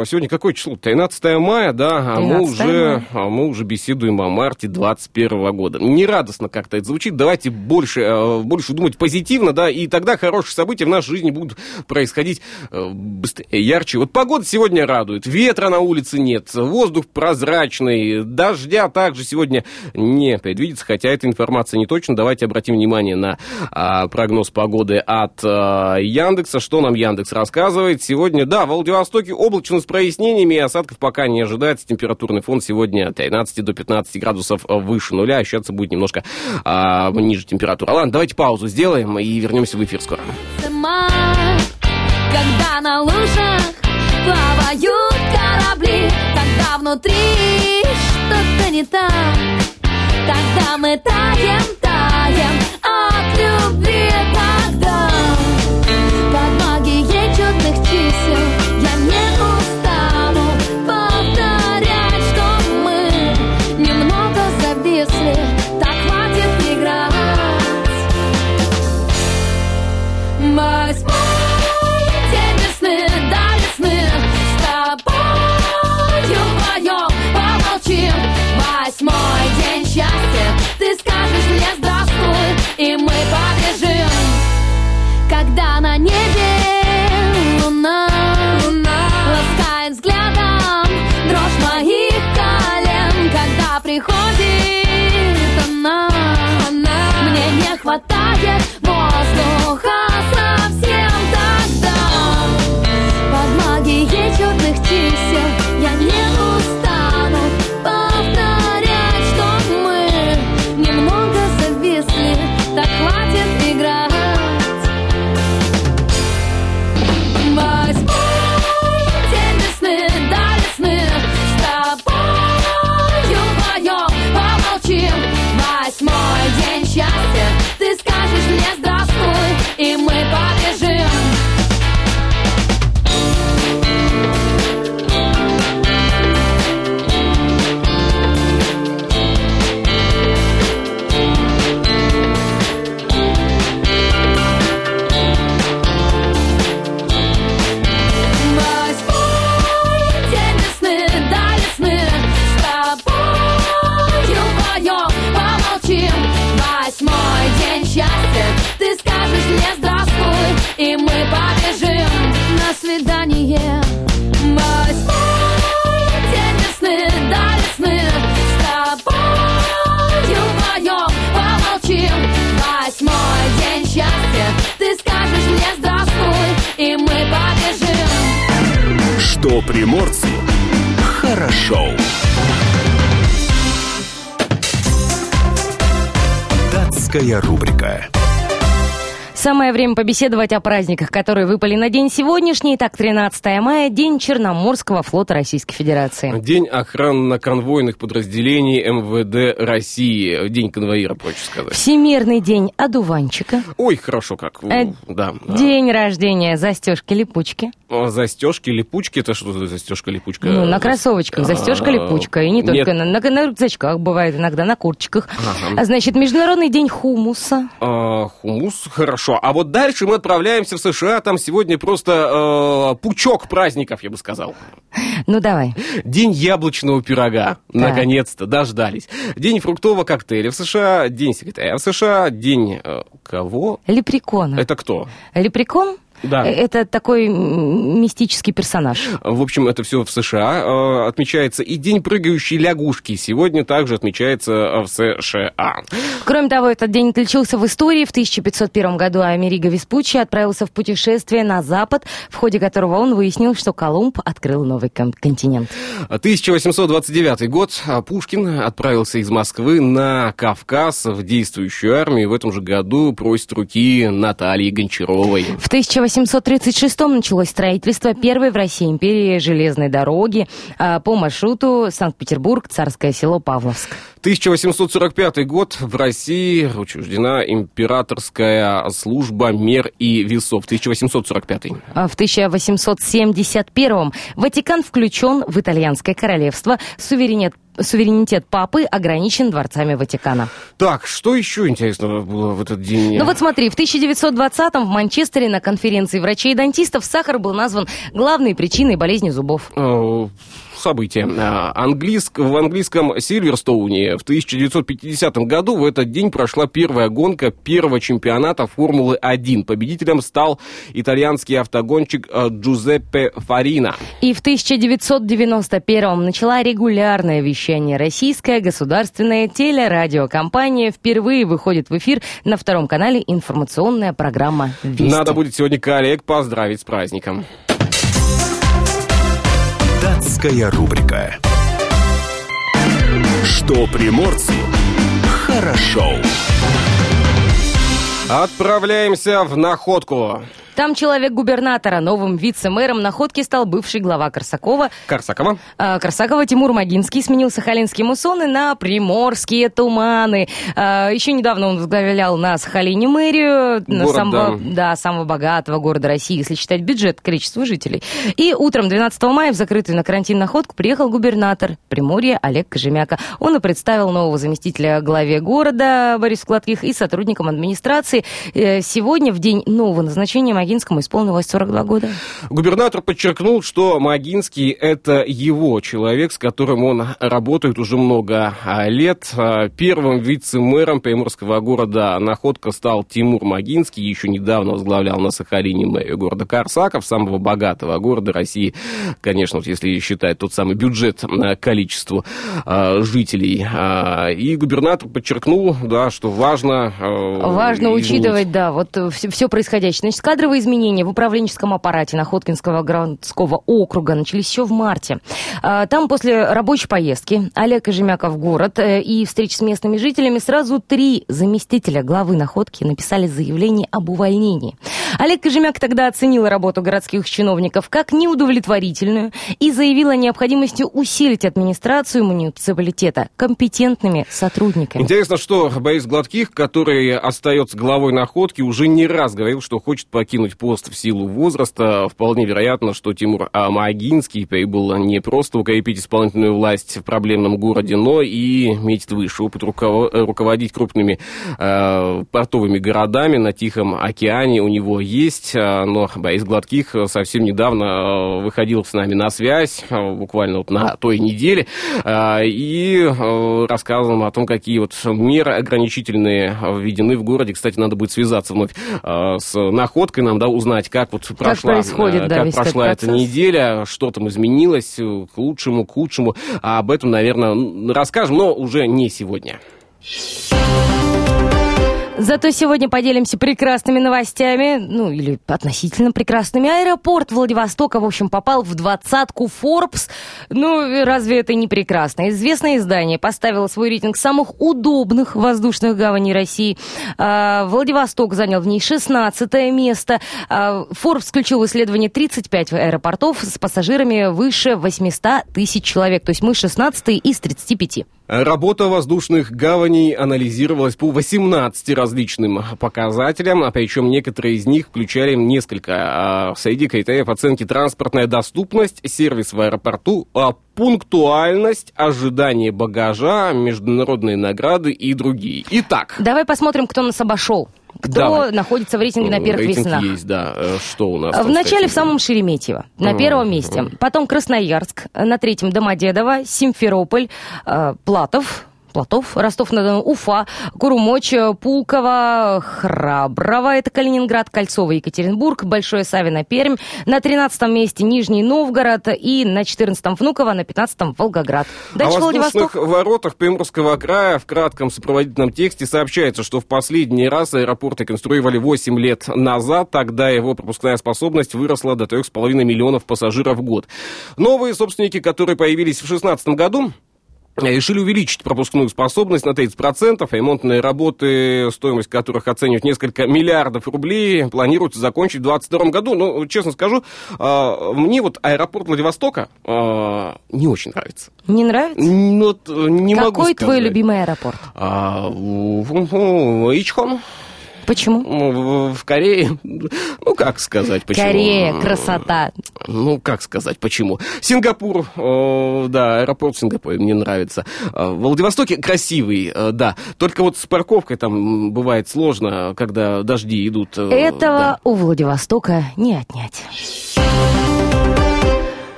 [0.06, 0.76] сегодня какое число?
[0.76, 5.78] 13 мая, да, а мы 13 уже, а мы уже беседуем о марте 21 года.
[5.78, 10.84] Нерадостно как-то это звучит, давайте больше, э, больше думать позитивно, да, и тогда хорошие события
[10.84, 11.56] в нашей жизни будут
[11.86, 13.96] происходить э, быстрее, ярче.
[13.96, 20.84] Вот погода сегодня радует, ветра на улице нет, воздух прозрачный, дождя также сегодня не предвидится,
[20.84, 22.14] хотя эта информация не точна.
[22.14, 23.38] Давайте обратим внимание на
[23.70, 26.60] а, прогноз погоды от а, Яндекса.
[26.60, 28.02] Что нам Яндекс рассказывает?
[28.02, 31.86] Сегодня, да, в Владивостоке облачно с прояснениями, осадков пока не ожидается.
[31.86, 36.22] Температурный фон сегодня от 13 до 15 градусов выше нуля, ощущаться будет немножко
[36.64, 37.92] а, ниже температура.
[37.92, 40.20] Ладно, давайте паузу сделаем и вернемся в эфир скоро.
[42.32, 43.74] Когда на лужах
[44.24, 47.12] плавают корабли, тогда внутри
[47.82, 49.12] что-то не так.
[50.26, 54.53] Тогда мы таем, таем от любви тогда.
[162.66, 163.82] На свидание.
[164.42, 166.96] Восьмой день весны,
[167.30, 168.00] до весны
[168.48, 172.18] С тобою вдвоем помолчим.
[172.58, 174.48] Восьмой день счастья.
[174.78, 176.48] Ты скажешь мне здравствуй
[176.78, 178.08] И мы побежим.
[179.18, 180.28] Что приморцу
[181.20, 181.90] хорошо.
[186.72, 188.13] Датская рубрика.
[189.44, 192.78] Самое время побеседовать о праздниках, которые выпали на день сегодняшний.
[192.78, 196.32] Так, 13 мая, День Черноморского флота Российской Федерации.
[196.40, 200.48] День охранно-конвойных подразделений МВД России.
[200.48, 201.74] День конвоира, проще сказать.
[201.74, 203.62] Всемирный день одуванчика.
[203.76, 204.64] Ой, хорошо как.
[204.64, 205.34] Э, да.
[205.46, 207.70] День рождения застежки-липучки.
[207.90, 210.46] Застежки, липучки, это что за застежка, липучка?
[210.46, 212.40] Ну, на кроссовочках застежка-липучка.
[212.40, 215.28] И не только на, на, на рюкзачках, бывает иногда на куртчиках.
[215.38, 215.82] Ага.
[215.82, 217.68] А, Значит, Международный день хумуса.
[217.80, 219.33] А, хумус, хорошо.
[219.40, 221.20] А вот дальше мы отправляемся в США.
[221.20, 224.54] Там сегодня просто э, пучок праздников, я бы сказал.
[225.26, 225.74] Ну, давай.
[226.04, 227.58] День яблочного пирога.
[227.72, 227.74] Так.
[227.74, 229.08] Наконец-то дождались.
[229.36, 231.08] День фруктового коктейля в США.
[231.08, 232.30] День секретаря в США.
[232.30, 233.80] День э, кого?
[233.86, 234.58] Лепрекона.
[234.58, 235.08] Это кто?
[235.34, 235.96] Лепрекон?
[236.24, 236.46] Да.
[236.46, 238.98] Э, Это такой мистический персонаж.
[239.22, 241.62] В общем, это все в США э, отмечается.
[241.62, 245.82] И День прыгающей лягушки сегодня также отмечается э, в США.
[246.24, 248.04] Кроме того, этот день отличился в истории.
[248.04, 253.54] В 1501 году Америго Веспуччи отправился в путешествие на запад, в ходе которого он выяснил,
[253.54, 255.68] что Колумб открыл новый кон- континент.
[256.08, 257.70] 1829 год.
[257.86, 262.30] А Пушкин отправился из Москвы на Кавказ в действующую армию.
[262.30, 265.44] В этом же году просит руки Натальи Гончаровой.
[265.58, 265.68] В
[266.14, 270.46] 1836 началось строительство первой в России империи железной дороги
[270.78, 273.90] а, по маршруту Санкт-Петербург, Царское село Павловск.
[274.20, 275.76] 1845 год.
[275.80, 280.66] В России учреждена императорская служба мер и весов.
[280.66, 281.66] 1845.
[281.94, 286.78] А В 1871 Ватикан включен в итальянское королевство.
[286.96, 290.48] Суверенитет, суверенитет папы ограничен дворцами Ватикана.
[290.76, 293.18] Так, что еще интересного было в этот день?
[293.18, 297.86] Ну вот смотри, в 1920-м в Манчестере на конференции врачей и дантистов сахар был назван
[298.12, 299.70] главной причиной болезни зубов.
[300.84, 301.26] Событие.
[301.38, 302.38] А, английск...
[302.38, 309.64] В английском Сильверстоуне в 1950 году в этот день прошла первая гонка первого чемпионата Формулы-1.
[309.64, 310.60] Победителем стал
[310.92, 313.96] итальянский автогонщик э, Джузеппе Фарина.
[314.20, 317.96] И в 1991 начала регулярное вещание.
[317.96, 325.04] Российская государственная телерадиокомпания впервые выходит в эфир на втором канале информационная программа «Вести».
[325.04, 327.46] Надо будет сегодня коллег поздравить с праздником.
[330.04, 331.36] Датская рубрика.
[333.42, 334.52] Что приморцу
[335.46, 336.16] хорошо.
[338.28, 340.42] Отправляемся в находку.
[340.74, 344.90] Там человек губернатора, новым вице-мэром находки стал бывший глава Корсакова.
[345.06, 345.58] Корсакова.
[345.78, 350.48] А, Корсакова Тимур Магинский сменил сахалинские муссоны на приморские туманы.
[350.74, 354.90] А, Еще недавно он возглавлял на Сахалине мэрию, Город, самого, да.
[354.90, 358.02] да, самого богатого города России, если считать бюджет, количество жителей.
[358.36, 363.18] И утром 12 мая в закрытую на карантин находку приехал губернатор Приморья Олег Кожемяка.
[363.38, 368.24] Он и представил нового заместителя главе города Бориса Гладких и сотрудникам администрации.
[368.54, 372.08] Э, Сегодня, в день нового назначения, Магинскому исполнилось 42 года.
[372.48, 379.30] Губернатор подчеркнул, что Магинский– это его человек, с которым он работает уже много а, лет.
[379.36, 384.02] А, Первым вице-мэром приморского города Находка стал Тимур Магинский.
[384.02, 388.72] Еще недавно возглавлял на Сахалине мэрию города Корсаков, самого богатого города России.
[389.20, 392.24] Конечно, вот если считать тот самый бюджет а, количеству
[393.00, 393.66] жителей.
[394.34, 396.94] И губернатор подчеркнул, да, что важно...
[396.98, 398.10] Важно изменить.
[398.10, 400.00] учитывать, да, вот все, все происходящее.
[400.00, 400.22] Значит,
[400.54, 405.18] кадровые изменения в управленческом аппарате Находкинского городского округа начались еще в марте.
[405.62, 410.38] А, Там после рабочей поездки Олег Кожемяков в город э, и встреч с местными жителями
[410.38, 414.76] сразу три заместителя главы Находки написали заявление об увольнении.
[415.18, 422.24] Олег Кожемяк тогда оценил работу городских чиновников как неудовлетворительную и заявил о необходимости усилить администрацию
[422.24, 425.02] муниципалитета компетентными сотрудниками.
[425.02, 430.43] Интересно, что Борис Гладких, который остается главой находки, уже не раз говорил, что хочет покинуть
[430.52, 432.08] пост в силу возраста.
[432.08, 438.22] Вполне вероятно, что Тимур Амагинский прибыл не просто укрепить исполнительную власть в проблемном городе, но
[438.22, 441.18] и иметь выше опыт руково- руководить крупными
[441.58, 444.60] э, портовыми городами на Тихом океане.
[444.62, 449.84] У него есть, э, но Борис Гладких совсем недавно э, выходил с нами на связь,
[449.88, 451.66] э, буквально вот на той неделе,
[452.04, 453.04] э, и
[453.68, 457.52] рассказывал нам о том, какие вот меры ограничительные введены в городе.
[457.52, 458.70] Кстати, надо будет связаться вновь
[459.02, 463.10] э, с находкой, нам да, узнать, как вот прошла, происходит, э, да, как прошла эта
[463.10, 466.34] неделя, что там изменилось э, к лучшему, к худшему.
[466.62, 467.54] А об этом, наверное,
[467.92, 469.60] расскажем, но уже не сегодня.
[472.16, 476.68] Зато сегодня поделимся прекрасными новостями, ну или относительно прекрасными.
[476.68, 480.08] Аэропорт Владивостока, в общем, попал в двадцатку Forbes.
[480.48, 482.28] Ну, разве это не прекрасно?
[482.28, 486.78] Известное издание поставило свой рейтинг самых удобных воздушных гаваней России.
[487.18, 490.20] А, Владивосток занял в ней 16 место.
[490.48, 496.24] А, Forbes включил в исследование 35 аэропортов с пассажирами выше 800 тысяч человек.
[496.24, 498.06] То есть мы 16 из 35.
[498.26, 505.92] Работа воздушных гаваней анализировалась по 18 различным показателям, а причем некоторые из них включали несколько.
[505.96, 514.92] А, Среди критериев оценки транспортная доступность, сервис в аэропорту, а, пунктуальность, ожидание багажа, международные награды
[514.92, 515.64] и другие.
[515.70, 517.68] Итак, Давай посмотрим, кто нас обошел.
[518.00, 518.50] Кто Давай.
[518.52, 520.02] находится в рейтинге на первых рейтинг весенах.
[520.02, 520.52] есть, да.
[520.56, 521.34] Э, Что у нас?
[521.34, 521.88] В там с начале этим?
[521.88, 523.18] в самом Шереметьево, на Мгм.
[523.18, 523.84] первом месте.
[524.00, 527.28] Потом Красноярск, на третьем Домодедово, Симферополь,
[527.64, 530.46] э, Платов, Платов, Ростов-на-Дону, Уфа,
[530.78, 538.44] Курумоч, э, Пулково, Храброво, это Калининград, Кольцово, Екатеринбург, Большое Савино, Пермь, на 13 месте Нижний
[538.44, 541.66] Новгород и на 14 Внуково, на 15 Волгоград.
[541.96, 547.52] Дальше О воздушных воротах Приморского края в кратком сопроводительном тексте сообщается, что в последний раз
[547.52, 549.90] аэропорт реконструировали 8 лет назад.
[549.90, 553.88] Тогда его пропускная способность выросла до 3,5 миллионов пассажиров в год.
[554.36, 556.92] Новые собственники, которые появились в 2016 году,
[557.56, 560.26] решили увеличить пропускную способность на 30%.
[560.30, 566.14] Ремонтные работы, стоимость которых оценивают несколько миллиардов рублей, планируется закончить в 2022 году.
[566.14, 567.04] Но, честно скажу,
[567.38, 571.30] а, мне вот аэропорт Владивостока а, не очень нравится.
[571.46, 572.00] Не нравится?
[572.02, 573.82] Ну, вот, э, не могу Какой твой сказать.
[573.82, 574.58] любимый аэропорт?
[574.74, 577.20] А, Ичхон.
[577.86, 578.92] Почему?
[578.92, 579.58] В, Корее.
[579.62, 581.26] Ну, как сказать, почему?
[581.26, 582.52] Корея, красота.
[582.86, 584.18] Ну, как сказать, почему?
[584.40, 587.64] Сингапур, э, да, аэропорт в Сингапуре мне нравится.
[587.92, 589.96] Э, В Владивостоке красивый, э, да.
[590.18, 593.98] Только вот с парковкой там бывает сложно, когда дожди идут.
[593.98, 594.78] Этого да.
[594.84, 596.62] у Владивостока не отнять.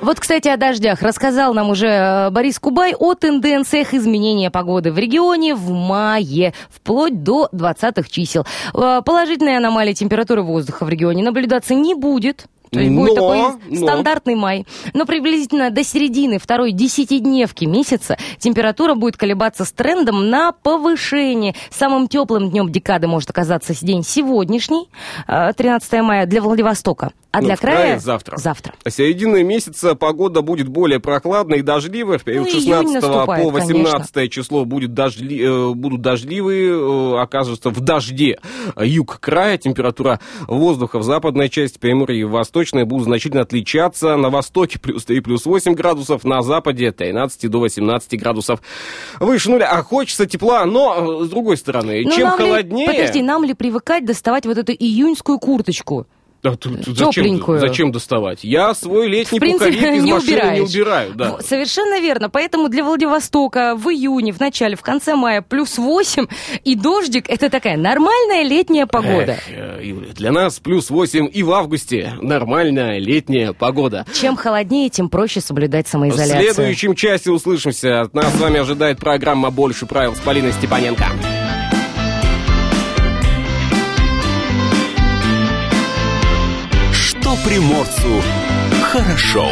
[0.06, 1.02] Вот, кстати, о дождях.
[1.02, 7.24] Рассказал нам уже э, Борис Кубай о тенденциях изменения погоды в регионе в мае, вплоть
[7.24, 8.46] до 20-х чисел.
[8.72, 12.46] Э, Положительная аномалия температуры воздуха в регионе наблюдаться не будет.
[12.70, 13.76] То есть будет Но, такой но.
[13.76, 14.64] стандартный май.
[14.94, 21.56] Но приблизительно до середины второй десятидневки месяца температура будет колебаться с трендом на повышение.
[21.70, 24.88] Самым теплым днем декады может оказаться день сегодняшний,
[25.26, 27.10] э, 13 мая, для Владивостока.
[27.36, 28.38] А Ну, для в крае края завтра.
[28.38, 28.72] Завтра.
[28.82, 32.16] А середины месяца погода будет более прохладной и дождливой.
[32.16, 37.20] В период Ну, июнь 16 наступает, по 18 число будет дождли, э, будут дождливые, э,
[37.20, 38.38] окажутся в дожде.
[38.80, 40.18] Юг края, температура
[40.48, 44.16] воздуха в западной части Приморья и восточной будут значительно отличаться.
[44.16, 48.60] На востоке плюс 3, плюс 8 градусов, на западе от 13 до 18 градусов
[49.20, 49.68] выше нуля.
[49.70, 52.86] А хочется тепла, но, э, с другой стороны, Ну, чем нам ли- холоднее...
[52.90, 56.06] подожди, нам ли привыкать доставать вот эту июньскую курточку?
[56.50, 57.60] Да, тут- тут зачем, Тепленькую.
[57.60, 58.44] зачем доставать?
[58.44, 60.68] Я свой летний В принципе, пуховик из не машины не убираешь.
[60.70, 61.12] убираю.
[61.14, 61.36] Да.
[61.36, 62.30] В- Совершенно верно.
[62.30, 66.26] Поэтому для Владивостока в июне, в начале, в конце мая плюс 8
[66.64, 69.32] и дождик– это такая нормальная летняя погода.
[69.32, 74.04] Эх, э, Юля, для нас плюс 8 и в августе нормальная летняя погода.
[74.14, 76.54] Чем холоднее, тем проще соблюдать В самоизоляцию.
[76.54, 78.02] следующем часе услышимся.
[78.02, 81.06] От нас с вами ожидает программа «Больше правил» с Полиной Степаненко.
[87.46, 88.20] Приморцу
[88.82, 89.48] хорошо.